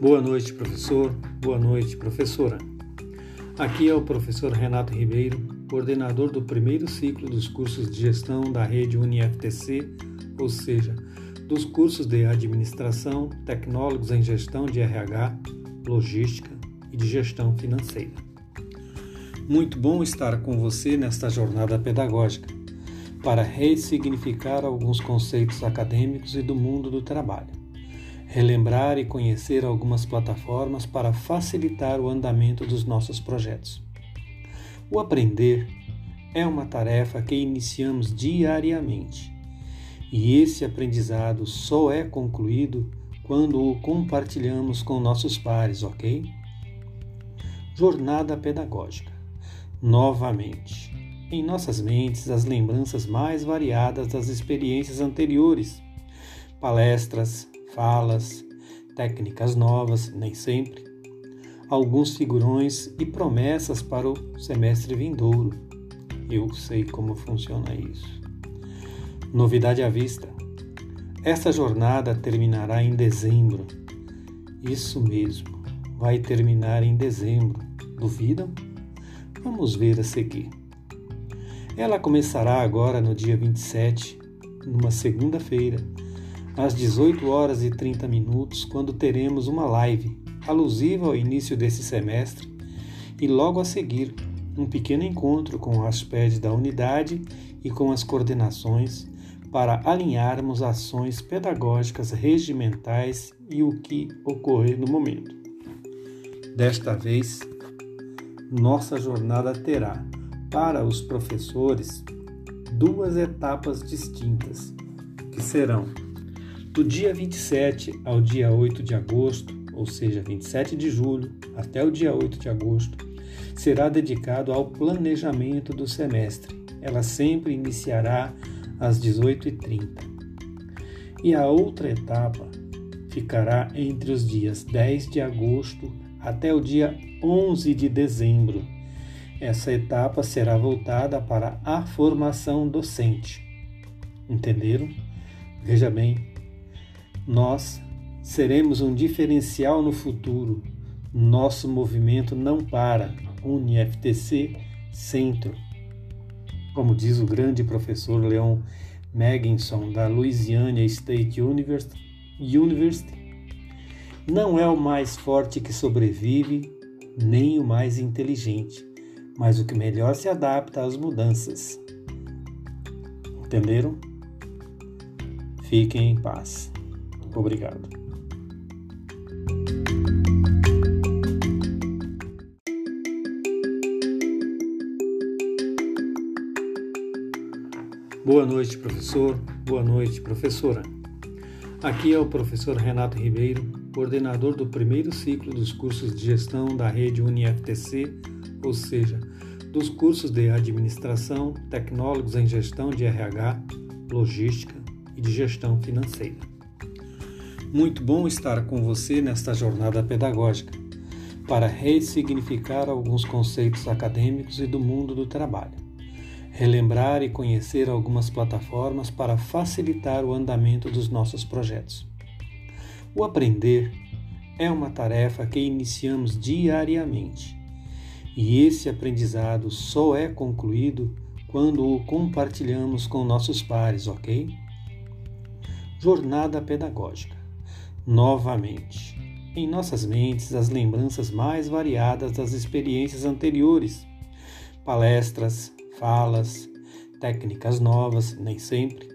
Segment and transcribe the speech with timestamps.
[0.00, 1.10] Boa noite, professor.
[1.40, 2.56] Boa noite, professora.
[3.58, 8.62] Aqui é o professor Renato Ribeiro, coordenador do primeiro ciclo dos cursos de gestão da
[8.62, 9.88] rede UniFTC,
[10.38, 10.94] ou seja,
[11.48, 15.36] dos cursos de administração, tecnólogos em gestão de RH,
[15.84, 16.56] logística
[16.92, 18.12] e de gestão financeira.
[19.48, 22.46] Muito bom estar com você nesta jornada pedagógica
[23.20, 27.57] para ressignificar alguns conceitos acadêmicos e do mundo do trabalho
[28.28, 33.82] relembrar e conhecer algumas plataformas para facilitar o andamento dos nossos projetos.
[34.90, 35.66] O aprender
[36.34, 39.32] é uma tarefa que iniciamos diariamente
[40.12, 42.90] e esse aprendizado só é concluído
[43.24, 46.24] quando o compartilhamos com nossos pares, ok?
[47.74, 49.12] Jornada pedagógica.
[49.80, 50.92] Novamente,
[51.30, 55.82] em nossas mentes as lembranças mais variadas das experiências anteriores,
[56.58, 57.46] palestras,
[57.78, 58.44] falas,
[58.96, 60.82] técnicas novas, nem sempre,
[61.70, 65.56] alguns figurões e promessas para o semestre vindouro.
[66.28, 68.20] Eu sei como funciona isso.
[69.32, 70.28] Novidade à vista.
[71.22, 73.64] Essa jornada terminará em dezembro.
[74.60, 75.62] Isso mesmo,
[75.96, 77.64] vai terminar em dezembro.
[77.96, 78.50] Duvidam?
[79.40, 80.50] Vamos ver a seguir.
[81.76, 84.18] Ela começará agora no dia 27,
[84.66, 85.78] numa segunda-feira
[86.58, 92.52] às 18 horas e 30 minutos, quando teremos uma live alusiva ao início desse semestre
[93.20, 94.12] e logo a seguir
[94.56, 97.22] um pequeno encontro com as PEDs da unidade
[97.62, 99.06] e com as coordenações
[99.52, 105.32] para alinharmos ações pedagógicas regimentais e o que ocorrer no momento.
[106.56, 107.38] Desta vez,
[108.50, 110.04] nossa jornada terá,
[110.50, 112.02] para os professores,
[112.72, 114.74] duas etapas distintas,
[115.30, 115.86] que serão
[116.78, 121.90] do dia 27 ao dia 8 de agosto, ou seja, 27 de julho até o
[121.90, 122.96] dia 8 de agosto,
[123.56, 126.56] será dedicado ao planejamento do semestre.
[126.80, 128.32] Ela sempre iniciará
[128.78, 129.88] às 18h30.
[131.24, 132.48] E a outra etapa
[133.08, 138.64] ficará entre os dias 10 de agosto até o dia 11 de dezembro.
[139.40, 143.42] Essa etapa será voltada para a formação docente.
[144.30, 144.88] Entenderam?
[145.64, 146.27] Veja bem,
[147.28, 147.78] nós
[148.22, 150.62] seremos um diferencial no futuro.
[151.12, 153.14] Nosso movimento não para.
[153.44, 154.56] UniFTC
[154.90, 155.54] Centro.
[156.74, 158.58] Como diz o grande professor Leon
[159.14, 161.92] Megginson da Louisiana State University,
[164.30, 166.72] não é o mais forte que sobrevive,
[167.22, 168.84] nem o mais inteligente,
[169.36, 171.78] mas o que melhor se adapta às mudanças.
[173.44, 173.98] Entenderam?
[175.64, 176.70] Fiquem em paz.
[177.34, 178.08] Obrigado.
[188.24, 189.38] Boa noite, professor.
[189.64, 190.82] Boa noite, professora.
[191.82, 196.88] Aqui é o professor Renato Ribeiro, coordenador do primeiro ciclo dos cursos de gestão da
[196.88, 198.12] rede UniFTC,
[198.62, 199.18] ou seja,
[199.72, 203.62] dos cursos de administração, tecnólogos em gestão de RH,
[204.10, 204.74] logística
[205.16, 206.57] e de gestão financeira.
[207.72, 210.72] Muito bom estar com você nesta jornada pedagógica
[211.46, 215.74] para ressignificar alguns conceitos acadêmicos e do mundo do trabalho.
[216.50, 222.08] Relembrar e conhecer algumas plataformas para facilitar o andamento dos nossos projetos.
[223.14, 223.92] O aprender
[224.58, 227.54] é uma tarefa que iniciamos diariamente
[228.34, 231.14] e esse aprendizado só é concluído
[231.48, 234.48] quando o compartilhamos com nossos pares, ok?
[236.00, 237.37] Jornada pedagógica
[238.08, 239.14] novamente.
[239.54, 244.06] Em nossas mentes, as lembranças mais variadas das experiências anteriores,
[244.82, 246.66] palestras, falas,
[247.20, 249.06] técnicas novas, nem sempre,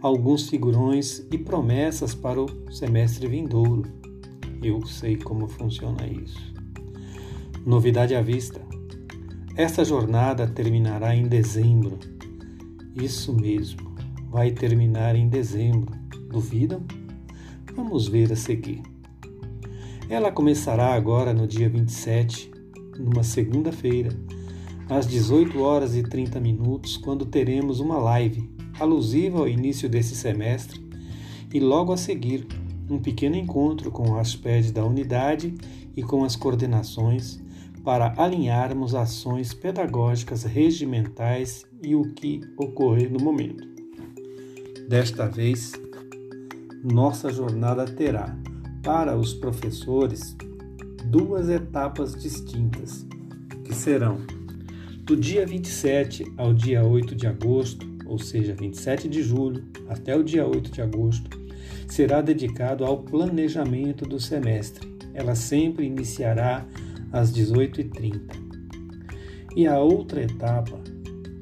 [0.00, 3.82] alguns figurões e promessas para o semestre vindouro.
[4.62, 6.54] Eu sei como funciona isso.
[7.66, 8.62] Novidade à vista.
[9.56, 11.98] Esta jornada terminará em dezembro.
[12.94, 13.94] Isso mesmo,
[14.30, 15.94] vai terminar em dezembro.
[16.30, 16.82] Duvidam?
[17.76, 18.80] Vamos ver a seguir.
[20.08, 22.50] Ela começará agora no dia 27,
[22.98, 24.08] numa segunda-feira,
[24.88, 28.50] às 18 horas e 30 minutos, quando teremos uma live
[28.80, 30.80] alusiva ao início desse semestre
[31.52, 32.46] e logo a seguir
[32.88, 35.54] um pequeno encontro com as PEDs da unidade
[35.94, 37.38] e com as coordenações
[37.84, 43.68] para alinharmos ações pedagógicas regimentais e o que ocorrer no momento.
[44.88, 45.72] Desta vez,
[46.92, 48.36] nossa jornada terá,
[48.82, 50.36] para os professores
[51.06, 53.04] duas etapas distintas,
[53.64, 54.18] que serão
[55.02, 60.22] do dia 27 ao dia 8 de agosto, ou seja, 27 de julho até o
[60.22, 61.30] dia 8 de agosto,
[61.88, 64.88] será dedicado ao planejamento do semestre.
[65.12, 66.64] Ela sempre iniciará
[67.12, 68.20] às 18h30.
[69.56, 70.78] E a outra etapa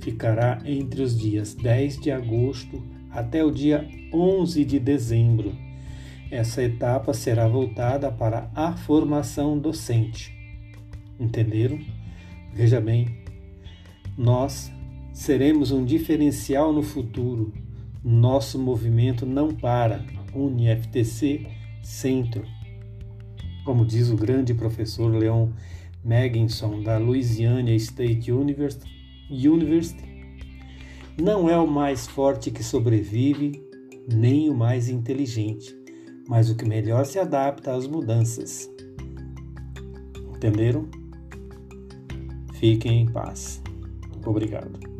[0.00, 2.82] ficará entre os dias 10 de agosto
[3.14, 5.54] até o dia 11 de dezembro.
[6.30, 10.34] Essa etapa será voltada para a formação docente.
[11.18, 11.78] Entenderam?
[12.52, 13.22] Veja bem,
[14.18, 14.72] nós
[15.12, 17.52] seremos um diferencial no futuro.
[18.02, 20.04] Nosso movimento não para.
[20.34, 21.46] UniFTC
[21.82, 22.44] Centro.
[23.64, 25.48] Como diz o grande professor Leon
[26.04, 28.94] Megginson, da Louisiana State University,
[31.18, 33.62] não é o mais forte que sobrevive,
[34.12, 35.76] nem o mais inteligente,
[36.28, 38.70] mas o que melhor se adapta às mudanças.
[40.36, 40.88] Entenderam?
[42.54, 43.62] Fiquem em paz.
[44.26, 44.94] Obrigado.